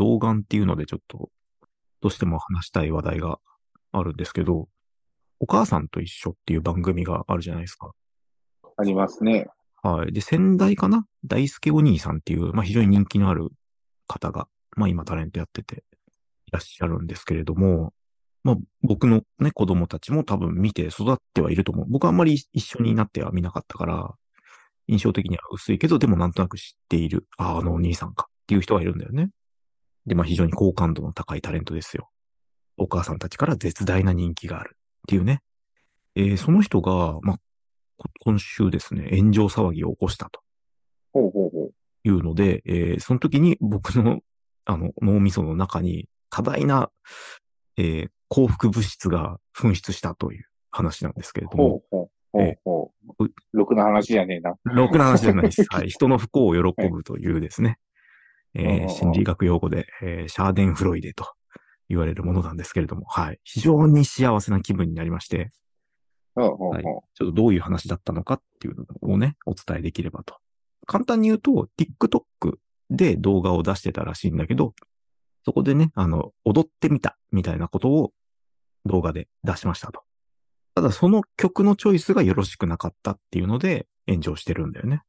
[0.00, 1.28] 童顔っていうのでちょっと、
[2.00, 3.38] どうしても話したい話題が
[3.92, 4.68] あるんですけど、
[5.38, 7.92] お母さんと一緒っていう番組があるじゃないですか。
[8.78, 9.46] ありますね。
[9.82, 10.12] はい。
[10.12, 11.06] で、先代かな？
[11.24, 13.48] 大輔お兄さんっていう、まあ非常に人気のある
[14.06, 15.84] 方が、まあ今タレントやってて
[16.46, 17.92] いらっしゃるんですけれども、
[18.42, 21.86] まあ僕のね、子供たちも多分見て育ってはいると思う。
[21.88, 24.14] 僕はあんまり一緒になっては見なかったから、
[24.86, 27.26] 印象的には薄いけど、でもなんとなく知っている。
[27.36, 29.30] ああ、あのお兄さんかっていう人がいるんだよね。
[30.06, 32.10] で、まあ非常に好感度の高いタレントですよ。
[32.76, 35.42] お母さんたちから絶大な人気があるっていうね。
[36.16, 37.36] えーその人が、まあ、
[37.96, 40.40] こ今週ですね、炎上騒ぎを起こしたと
[41.12, 41.72] ほうほうほう。
[42.04, 44.20] いうので、えーその時に僕の、
[44.64, 46.90] あの、脳みその中に多大な、
[47.76, 53.30] えー幸福物質が噴出したという話なんですけれども、ほうほうほうほう。
[53.52, 54.54] ろくな話じゃねえな。
[54.62, 55.64] ろくな話じゃないです。
[55.68, 55.88] はい。
[55.90, 57.78] 人の不幸を喜ぶというですね、
[58.54, 61.26] えー心理学用語で、えーシャーデンフロイデと
[61.88, 63.40] 言われるものなんですけれども、はい。
[63.44, 65.50] 非常に幸せな気分になりまして、
[66.34, 66.72] はいほ
[67.14, 70.36] ちょっとどういう話だったのかっていうのをね、お伝えできればと。
[70.86, 72.56] 簡単に言うと、TikTok
[72.90, 74.74] で動画を出してたらしいんだけど、
[75.44, 78.12] そこでね、あの、踊ってみたみたいなことを
[78.86, 80.02] 動画で出しましたと。
[80.74, 85.02] ただその曲のチョイスがよろしくなかったっていうので炎上してるんだよね。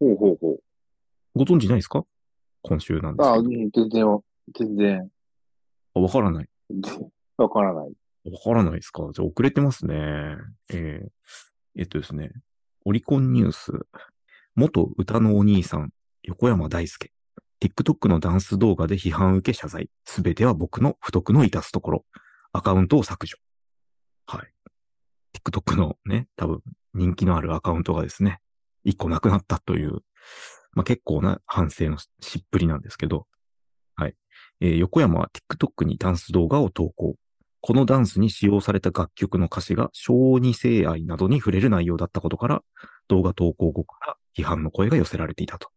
[0.00, 0.06] う。
[0.06, 0.60] ほうほうほう。
[1.34, 2.04] ご存知ないですか？
[2.66, 3.48] 今週なんですああ、けど。
[3.48, 4.20] うん全然、
[4.58, 5.10] 全然、
[5.94, 6.48] あわからない。
[7.36, 7.92] わからない。
[8.24, 9.08] わからないですか？
[9.12, 10.36] じゃあ遅れてますね。
[10.72, 11.08] えー
[11.76, 12.30] えっとですね。
[12.84, 13.72] オリコンニュース。
[14.54, 15.90] 元歌のお兄さん、
[16.22, 17.12] 横山大輔。
[17.60, 19.90] TikTok のダンス動画で批判を受け謝罪。
[20.04, 22.04] すべては僕の不徳の致すところ。
[22.52, 23.38] アカウントを削除。
[24.26, 24.52] はい。
[25.34, 26.62] TikTok のね、多分
[26.94, 28.40] 人気のあるアカウントがですね、
[28.84, 30.02] 一個なくなったという、
[30.74, 32.08] まあ、結構な反省のし
[32.38, 33.26] っぷりなんですけど、
[33.96, 34.14] はい。
[34.60, 37.16] えー横山は TikTok にダンス動画を投稿。
[37.60, 42.62] このダンスに使用された楽曲の歌詞が小児性愛などに触れる内容だったことから、
[43.08, 45.68] 動画投稿後から批判の声が寄せられていたと。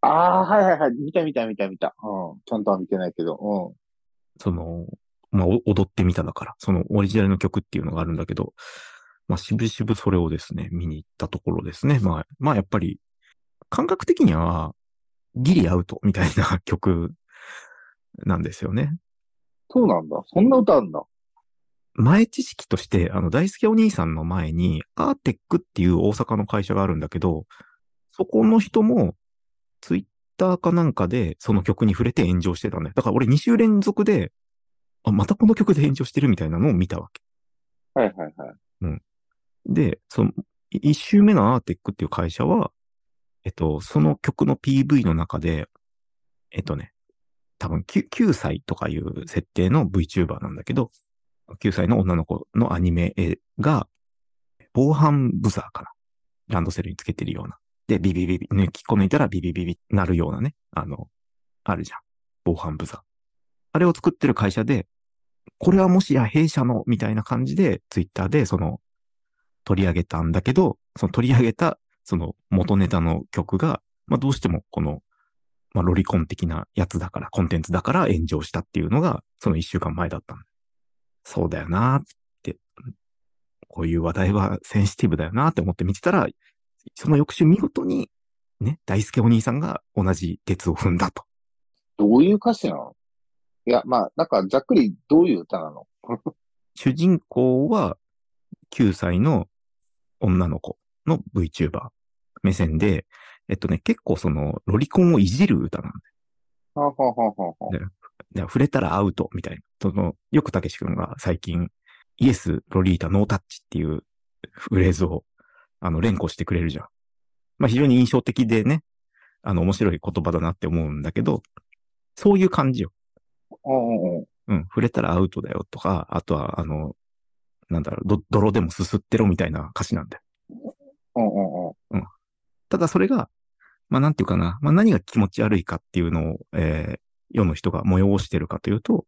[0.00, 0.94] ああ、はいはいはい。
[0.94, 1.94] 見た見た見た見た。
[2.02, 2.40] うん。
[2.44, 3.36] ちゃんとは見てないけど。
[3.36, 3.74] うん。
[4.40, 4.86] その、
[5.30, 8.54] まあ、お踊ってみただから、そのオリジナルの曲っていうのがあるんだけど、
[9.28, 11.98] まあ、しぶしぶそれをですね、見に行ったところですね。
[12.00, 12.98] まあ、まあ、やっぱり、
[13.76, 14.74] 感覚的には、
[15.34, 17.12] ギリアウトみたいな 曲
[18.24, 18.96] なんですよね。
[19.68, 20.22] そうなんだ。
[20.28, 21.04] そんな歌あんだ。
[21.92, 27.44] 前知識として、あの、大輔お兄さんの前に、アーテックっていう大阪の会社があるんだけど、
[28.12, 29.14] そこの人も、
[29.82, 30.04] ツイッ
[30.38, 32.94] ターかなんかで、その曲に触れて炎上してたんだよ。
[32.96, 34.32] だから俺2週連続で、
[35.02, 37.20] あ、またこの曲で炎上してるみたいなのを見たわけ。
[37.92, 38.52] はいはいは
[38.96, 39.02] い。
[39.66, 40.32] で、その、
[40.72, 42.70] 1週目のアーテックっていう会社は、
[43.46, 45.68] えっと、その曲の PV の中で、
[46.50, 46.92] えっとね、
[47.58, 50.90] 多分 9, 9歳とかいう設定の VTuber なんだけど、
[51.62, 53.14] 9歳の女の子のアニメ
[53.60, 53.86] が、
[54.72, 55.90] 防犯ブザーかな。
[56.48, 57.56] ランドセルにつけてるような。
[57.86, 60.56] で、ビビビビ、抜きこ抜いたらビビビビなるようなね。
[60.72, 61.08] あの、
[61.62, 62.00] あるじゃん。
[62.42, 63.00] 防犯ブザー。
[63.74, 64.88] あれを作ってる会社で、
[65.58, 68.80] これはもしや弊社の、みたいな感じで、ツイッターでその、
[69.62, 75.02] 取り上げたんだけど、その取り上げた、その元ネタの曲が、まあどうしてもこの、
[75.74, 80.36] まあロリコン的なやつだから、コンテンツだから炎上したっていうのが、その一週間前だった
[81.24, 82.02] そうだよなっ
[82.44, 82.56] て、
[83.66, 86.28] こういう話題はセンシティブだよなって思って見てたら、
[86.94, 88.08] その翌週見事に、
[88.60, 91.24] ね、大輔お兄さんが同じ鉄を踏んだと。
[91.96, 92.96] どういう歌詞なの？
[93.66, 95.88] いや、まあ、なんか、ざっくりどういう歌なの？
[96.76, 97.96] 主人公は
[98.70, 99.48] 9歳の
[100.20, 101.88] 女の子の VTuber
[102.46, 103.04] 目線で、
[103.48, 106.02] えっとね、結構そのロリコンをいじる歌なんだよ。
[106.74, 107.80] はははははで
[108.32, 109.62] で触れたらアウトみたいな。
[109.80, 111.70] その、よくたけし君が最近、
[112.18, 114.02] イエス、ロリータ、ノータッチっていう
[114.50, 115.24] フレーズを、
[115.80, 116.86] あの、連呼してくれるじゃん。
[117.58, 118.82] まあ、非常に印象的でね、
[119.42, 121.42] あの、面白い言葉だなって思うんだけど、
[122.14, 122.92] そういう感じよ。
[124.48, 126.96] うん触れたらアウトだよとか、あとは、あの、
[127.68, 130.22] なんだろう、ど泥でもすすってろみたいな歌詞なんだよ。
[131.90, 132.04] うん。
[132.68, 133.28] ただそれが、
[133.88, 136.98] まあなんていうかな、まあ何が気持ち悪いかっていうのを、えー
[137.30, 139.04] 世の人が催してるかというと、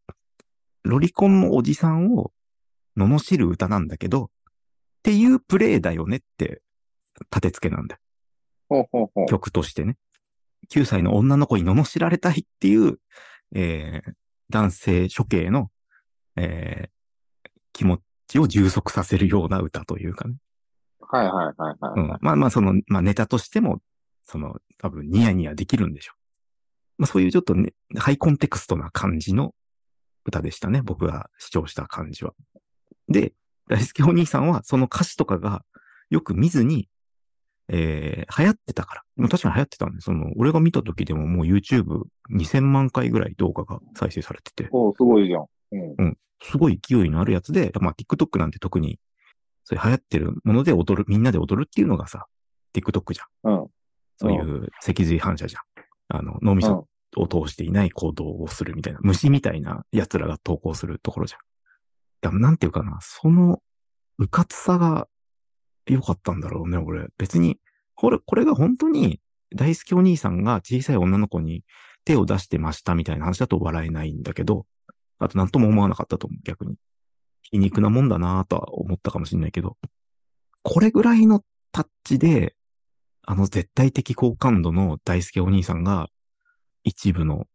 [0.82, 2.32] ロリコンのおじさんを
[2.96, 4.28] 罵る歌なんだけど、っ
[5.04, 6.60] ていうプレイだよねって、
[7.30, 8.00] 立て付けなんだよ。
[8.68, 9.26] ほうほうほう。
[9.28, 9.96] 曲としてね。
[10.70, 12.98] 9歳の女の子に罵られたいっていう、
[13.54, 14.12] えー
[14.50, 15.70] 男性処刑の、
[16.36, 16.90] えー
[17.72, 20.34] 気持ちを充足させるような歌というかね。
[21.00, 22.00] はいはいはいはい。
[22.00, 22.18] うん。
[22.20, 23.80] まあまあ、その、まあネタとしても、
[24.24, 26.12] その、多分ニヤニヤできるんでしょ
[26.98, 29.54] まあそういうちょっとね、ハイコンテクストな感じの
[30.24, 30.82] 歌でしたね。
[30.82, 32.34] 僕が視聴した感じは。
[33.08, 33.32] で、
[33.68, 35.64] 大輔お兄さんはその歌詞とかが
[36.10, 36.88] よく見ずに、
[37.68, 39.28] えー、流行ってたから。
[39.28, 45.46] 確かに流行ってたんで、その、俺が見た時でももう YouTube2000 万回ぐらい動画が再生されてて、おすごいじゃん。
[45.98, 46.18] うん。
[46.42, 48.98] すごい勢いのあるやつで、まあ TikTok なんて特に、
[49.68, 52.24] そういう流行ってるもので踊る、みんなで踊るっていうのがさ、
[52.74, 53.52] TikTok じゃん。
[53.52, 53.66] うん。
[54.16, 55.62] そういう脊髄反射じゃん。
[56.08, 61.40] あの、脳みそを通していない行動をするみたいな、虫みたいな奴らが投稿するところじゃん。
[62.22, 63.60] でもなんていうかな、その、
[64.16, 65.06] うかつさが
[65.86, 67.06] 良かったんだろうね、俺。
[67.18, 67.58] 別に、
[67.94, 69.20] これ、これが本当に、
[69.54, 71.62] 大好きお兄さんが小さい女の子に
[72.06, 74.64] 手を出してましたみたいな話だと笑えないんだけど、
[75.18, 76.76] あと何とも思わなかったと思う、逆に。
[77.50, 79.76] 皮肉なもんだなとは思ったかもしれないけど、
[80.62, 81.42] これぐらいの
[81.72, 82.54] タッチで、
[83.22, 86.08] あの絶対的好感度の大輔お兄さんが、
[86.84, 87.46] 一部の、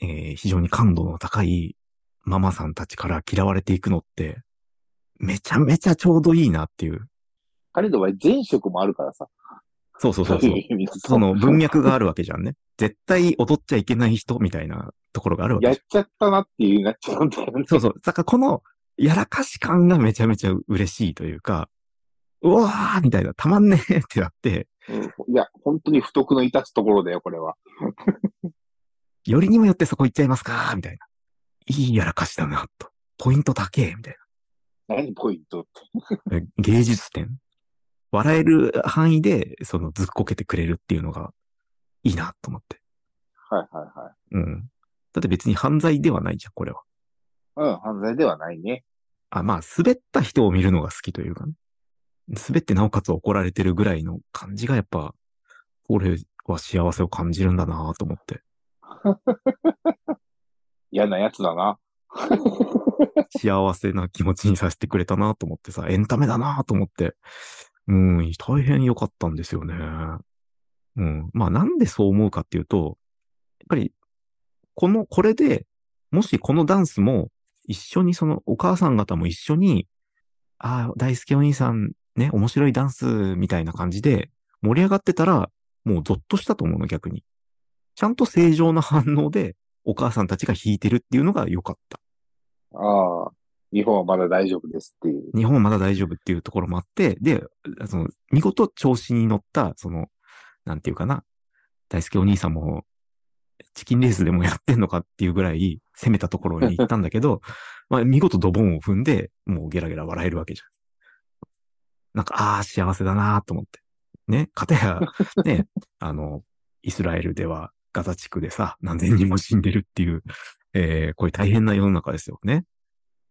[0.00, 1.76] えー非常に感度の高い
[2.24, 4.42] ママさんたちから嫌われていくのって、
[5.18, 7.08] めちゃめちゃちょうどいいなっていう。
[7.72, 9.28] 彼の場合、前職もあるからさ。
[10.00, 10.40] そうそうそう
[10.98, 12.54] その文脈があるわけじゃんね。
[12.76, 17.64] 絶対踊っちゃいけない人みたいなところがあるわけやっじちゃったなっていうなっちゃうんだよね。
[17.66, 17.94] そうそう。
[18.00, 18.62] だからこの
[18.98, 21.68] やらかし感がめちゃめちゃ嬉しいというか、
[22.42, 27.56] うわーみたいな、たまんねーってなって、うんいや、本当に不徳の致すところだよ、これは。
[29.26, 31.06] よりにもよってそこ行っちゃいますかみたいな。
[31.66, 32.90] いいやらかしだな、と。
[33.18, 34.16] ポイント高え、みたい
[34.88, 35.62] 何ポイント？
[35.62, 35.64] っ
[36.30, 36.46] て。
[36.56, 37.38] 芸術点？
[38.10, 41.34] 笑える範囲で、そのずっこけてくれるっていうのが、
[42.04, 42.80] いいな、と思って。
[43.50, 44.14] はいはいはい。
[44.30, 44.70] うん。
[45.12, 46.82] だって別に犯罪ではないじゃん、これは。
[47.56, 48.84] うん、犯罪ではないね。
[49.30, 51.52] あ、まあ、滑った人を見るのが好きというかね。
[52.28, 55.14] 滑ってなおかつ怒られてるぐらいの感じがやっぱ、
[55.88, 58.42] 俺は幸せを感じるんだなと思って。
[60.90, 61.78] 嫌なやつだな。
[63.38, 67.16] 幸せな気持ちにさせてくれたなと思ってさ、エンタメだなと思って。
[67.86, 69.74] うん、大変良かったんですよね。
[70.96, 71.30] うん。
[71.32, 72.98] まあなんでそう思うかっていうと、
[73.60, 73.92] やっぱり、
[74.74, 75.66] この、これで、
[76.10, 77.30] もしこのダンスも
[77.68, 79.86] 一緒にそのお母さん方も一緒に、
[80.58, 83.06] ああ、大好きお兄さんね、面白いダンス
[83.36, 84.30] みたいな感じで
[84.60, 85.50] 盛り上がってたら、
[85.84, 87.22] もうゾッとしたと思うの逆に。
[87.94, 92.00] ちゃんと正常な反応でお母さんたちが弾いてるっていうのが良かった。
[92.74, 93.32] ああ、
[93.72, 95.30] 日本はまだ大丈夫ですっていう。
[95.36, 97.44] 日本はまだ大丈夫っていうところもあって、で、
[97.86, 100.08] その、見事調子に乗った、その、
[100.64, 101.24] なんていうかな、
[101.88, 102.84] 大輔お兄さんも、
[103.74, 107.40] チキンレースでもやってんのかっていうぐらい攻めたところに行ったんだけど、
[107.88, 110.68] まあ、見事ドボンを踏んで、もうゲラゲラ笑えるわけじゃん。
[112.14, 113.80] なんか、ああ、幸せだなと思って。
[114.26, 115.00] ね、かたや、
[115.44, 115.66] ね、
[115.98, 116.42] あの、
[116.82, 120.22] イスラエルではガザ地区でさ、何千人も死んでるっていう、
[120.74, 122.64] えー、こういう大変な世の中ですよね。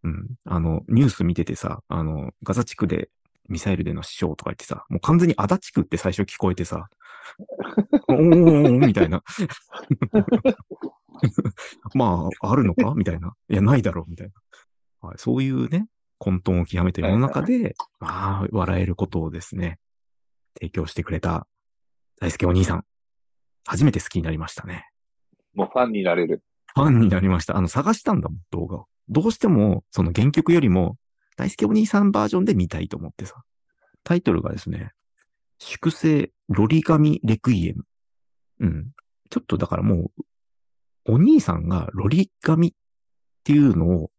[0.04, 0.28] うん。
[0.46, 3.10] あの、ニュース見ててさ、あの、ガザ地区で
[3.50, 6.90] ミサイルでの死傷とか言ってさ、もう完全にアダ地区って最初聞こえてさ、
[8.10, 9.24] おーみたいな。
[11.94, 13.34] まあ、あるのかみたいな。
[13.50, 14.32] いや、ないだろう、みたい
[15.02, 15.10] な。
[15.10, 15.88] はい、そういうね、
[16.18, 19.80] 混沌を極めた世の中で、まあ、笑えることをですね、
[20.56, 21.48] 提供してくれた
[22.20, 22.86] 大輔お兄さん。
[23.66, 24.90] 初めて好きになりましたね。
[25.54, 26.42] もうファンになれる。
[26.74, 27.58] ファンになりました。
[27.58, 28.86] あの、探したんだもん、動画を。
[29.10, 30.98] どうしても、その原曲よりも、
[31.36, 33.44] 大輔お兄さんバージョンで見たいと思ってさ。
[34.04, 34.92] タイトルがですね、
[35.60, 37.84] 粛清ロリガミレクイエム。
[38.60, 38.88] うん。
[39.30, 42.72] ちょっとだからもう、お兄さんがロリガミっ
[43.44, 44.12] ていうのを、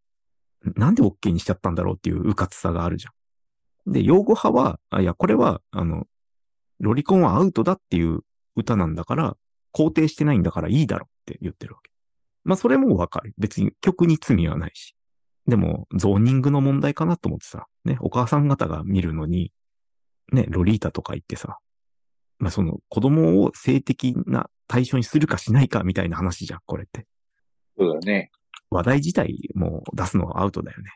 [0.74, 3.92] なんで OK にしちゃったんだろうっていううかつさがあるじゃん。
[3.92, 6.06] で、擁護派は、あ、いや、これは、あの、
[6.80, 8.20] ロリコンはアウトだっていう
[8.56, 9.36] 歌なんだから、
[9.74, 11.90] 肯定してないんだからいいだろって言ってるわけ。
[12.44, 13.34] まあ、それもわかる。
[13.38, 14.94] 別に曲に罪はないし。
[15.46, 19.52] でも、ゾーニングの問題かなと思ってさ、ね、お母さん方が見るのに、
[20.32, 21.58] ね、ロリータとか言ってさ、
[22.38, 27.06] まあ、その子供を性的な対象にするかしないかみたいな話じゃん、これって。
[27.78, 28.30] そうだね。
[28.70, 30.90] 話題自体もう出すのはアウトだよね。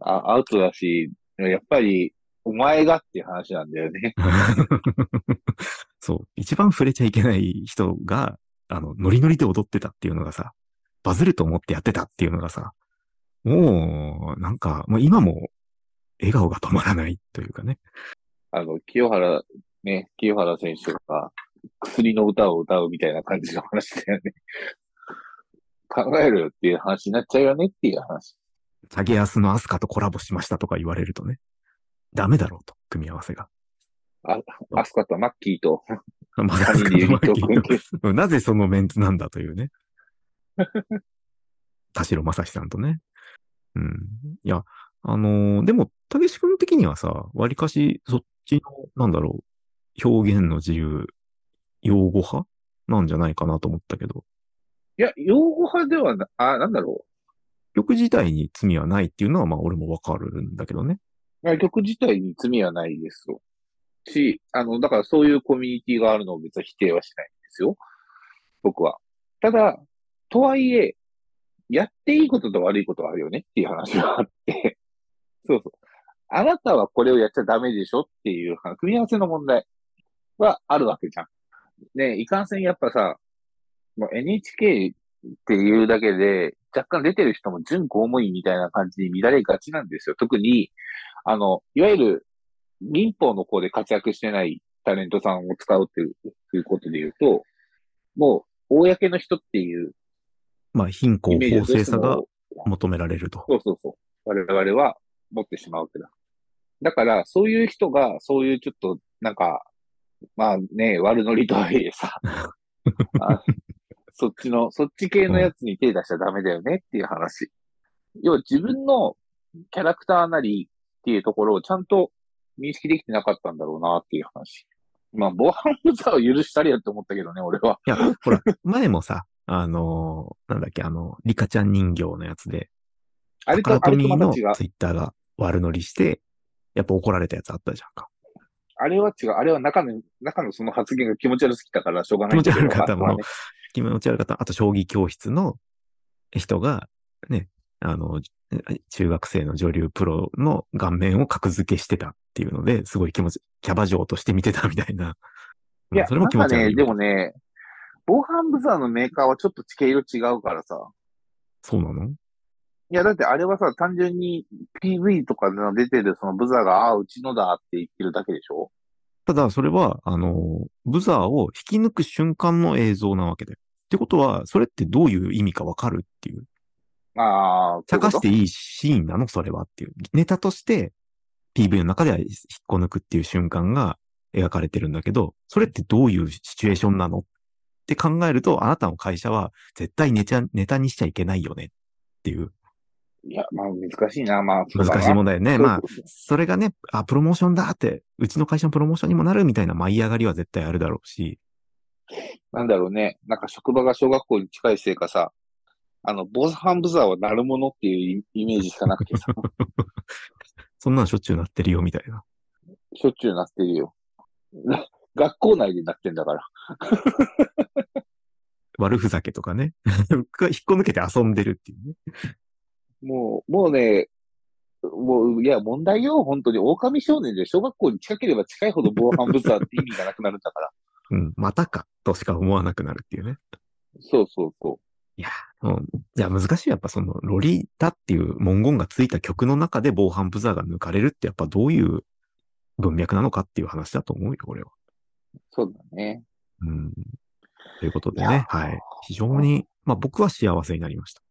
[0.00, 4.14] あアウトだし、やっぱり、お前がっていう話なんだよね。
[6.00, 6.28] そう。
[6.36, 10.52] 一番触れちゃいけない人が、あの、ノリノリで踊ってたっていうのがさ、
[11.02, 12.72] バズると思ってやってたっていうのがさ、
[13.44, 15.50] もう、なんか、もう今も、
[16.18, 17.78] 笑顔が止まらないというかね。
[18.52, 19.42] あの、清原、
[19.84, 21.32] ね、清原選手が
[21.80, 24.34] 薬の歌を歌うみたいな感じの話だよね。
[25.88, 28.36] 考えるよっていう話になっちゃうよねっていう話。
[28.88, 31.38] チャゲアスのアスカとコラボしましたとか言われるとね、
[32.14, 33.48] ダメだろうと、組み合わせが。
[34.22, 35.82] アスカとマッキーと、
[36.36, 37.78] ま他人でユニットを組んで。
[38.02, 39.70] うんなぜそのメンツなんだというね。
[41.92, 43.00] 田代正史さんとね。
[43.74, 44.08] うん。
[44.44, 44.64] いや、
[45.02, 49.44] あのーでも、たけし君的にはさ、わりかし、そっちの、なんだろ
[50.04, 51.06] う、表現の自由、
[51.82, 52.46] 擁護派？
[52.88, 54.24] なんじゃないかなと思ったけど、
[54.98, 57.06] いや、擁護派ではな、あ、なんだろ
[57.74, 60.98] 曲自体に罪はないっていうのは、まあ、俺もわかるんだけどね。
[61.58, 63.40] 曲自体に罪はないですよ。
[64.06, 67.78] し、あの、だからそういうコミュニティがあるのを別に否定はしないんですよ。
[68.62, 68.98] 僕は。
[69.40, 69.80] ただ、
[70.28, 70.96] とはいえ、
[71.70, 74.76] やっていいことと悪いことはあるよねっていう話があって、
[75.46, 75.79] そうそう。
[76.30, 79.66] あなたはこれをやっちゃダメでしょっていう、 組み合わせの問題
[80.38, 81.26] はあるわけじゃん。
[81.94, 83.18] ねいかんせんやっぱさ、
[83.96, 84.92] もう NHK っ
[85.46, 90.16] ていうだけで、若干出てる人も準公務員みたいな感じに乱れがちなんですよ。
[90.16, 90.70] 特に、
[91.24, 92.26] あの、いわゆる
[92.80, 96.14] 民法の方で活躍してないタレントさんを使うっていう
[96.52, 97.42] いうことで言うと、
[98.16, 99.94] もう、公の人っていう
[100.72, 102.18] まあ、貧困公正さが
[102.66, 103.44] 求められると。
[103.48, 103.94] そうそうそう。
[104.24, 104.96] 我々は
[105.32, 106.10] 持ってしまうわけだ。
[106.82, 109.62] だから、そういう人が、そういうちょっと、なんか、
[110.36, 112.20] まあね、悪ノリとはいえさ、
[113.20, 113.42] あ
[114.12, 117.50] そっちの、そっち系のやつに手出しちゃダメだよねっていう話。
[118.22, 119.16] 要は自分の
[119.70, 122.10] キャラクターなりっていうところをちゃんと
[122.58, 124.66] 認識できてなかったんだろうなっていう話。
[125.12, 127.80] まあ、防犯ブザーを許したりやって思ったけどね、俺は。
[127.86, 132.70] いや、ほら、前もさ、あのーなんだっけ、あの、リカちゃん人形のやつで、
[133.46, 134.54] あれと、タあれカラトミーの。
[134.54, 136.20] ツイッターが悪乗りして、
[136.74, 138.08] やっぱ怒られたやつあったじゃんか。
[138.76, 139.30] あれは違う。
[139.32, 142.42] あれは中の、中のその発言が気持ち悪すぎたからしょうがない。
[142.42, 143.16] 気持ち悪かったもの
[143.74, 144.40] 気持ち悪かった。
[144.40, 145.56] あと、将棋教室の
[146.32, 146.88] 人が、
[147.28, 147.48] ね、
[147.80, 148.20] あの、
[148.90, 155.14] 中学生の女流プロの顔面を格付けしてたっていうので、すごい気持ち、キャバ嬢として見てたみたいな。
[155.94, 156.64] いや、それも気持ち悪い。
[156.68, 157.34] ね、でもね、
[158.06, 160.90] 防犯ブザーのメーカーはちょっと地形色違うからさ。
[161.62, 162.10] そうなの？
[162.92, 164.46] いや、だってあれはさ、単純に
[164.82, 168.70] PV とかの出てるそのブザーが、ああ、うちのだって言ってるだけでしょ？
[169.26, 173.52] ただ、それは、あの、ブザーを引き抜く瞬間の映像なわけで。
[173.52, 173.56] っ
[173.90, 176.44] てことは、それってどういう意味かわかるっていう。
[177.16, 179.28] ああ、茶化していいいシーンなの？
[179.28, 179.92] それはっていう。
[180.12, 180.92] ネタとして
[181.56, 182.26] PV の中では引っ
[182.66, 183.98] こ抜くっていう瞬間が
[184.34, 187.18] 描かれてるんだけど、それってどういうシチュエーションなの？
[187.18, 187.24] っ
[187.86, 191.68] て考えると、あなたの会社は絶対ネタネタにしちゃいけないよねっ
[192.22, 192.52] ていう
[193.24, 194.66] いや、まあ難しいな、まあ。
[194.74, 195.58] 難しい問題よね。
[195.58, 201.38] まあそれがね、あ、プロモーションだって、うちの会社のプロモーションにもなるみたいな舞い上がりは絶対あるだろうし、
[202.52, 203.18] なんだろうね。
[203.26, 205.32] なんか職場が小学校に近いせいかさ、
[206.02, 209.26] あの、防犯ブザーは鳴るものっていうイイメージしかなくてさ、
[210.78, 212.24] そんなのしょっちゅうなってるよみたいな。
[212.94, 213.94] しょっちゅうなってるよ。
[214.52, 216.48] な 学校内でなってんだから。
[218.78, 219.74] 悪ふざけとかね。
[220.10, 220.24] 引っ
[220.64, 221.94] こ抜けて遊んでるっていうね。
[223.02, 224.08] もう、もうね、
[224.82, 226.58] もう、いや、問題よ、本当に。
[226.58, 230.70] 狼少年で小学校に近ければ近いほど防犯ブザーって意味がなくなるんだから。
[231.12, 233.36] うん、またか、としか思わなくなるっていうね。
[234.00, 234.78] そうそうそ
[235.16, 235.28] いや、
[235.62, 236.70] うん、じゃあ難しい。
[236.70, 242.04] やっぱその、ロリータっていう文言がついた曲の中で防犯ブザーが抜かれるってやっぱどういう
[242.78, 244.70] 文脈なのかっていう話だと思うよ、俺は。
[245.34, 245.38] う。
[245.50, 246.22] そうだね。
[246.62, 246.92] うん。
[247.80, 248.80] ということでね、はい。
[249.02, 251.22] 非常に、まあ僕は幸せになりました。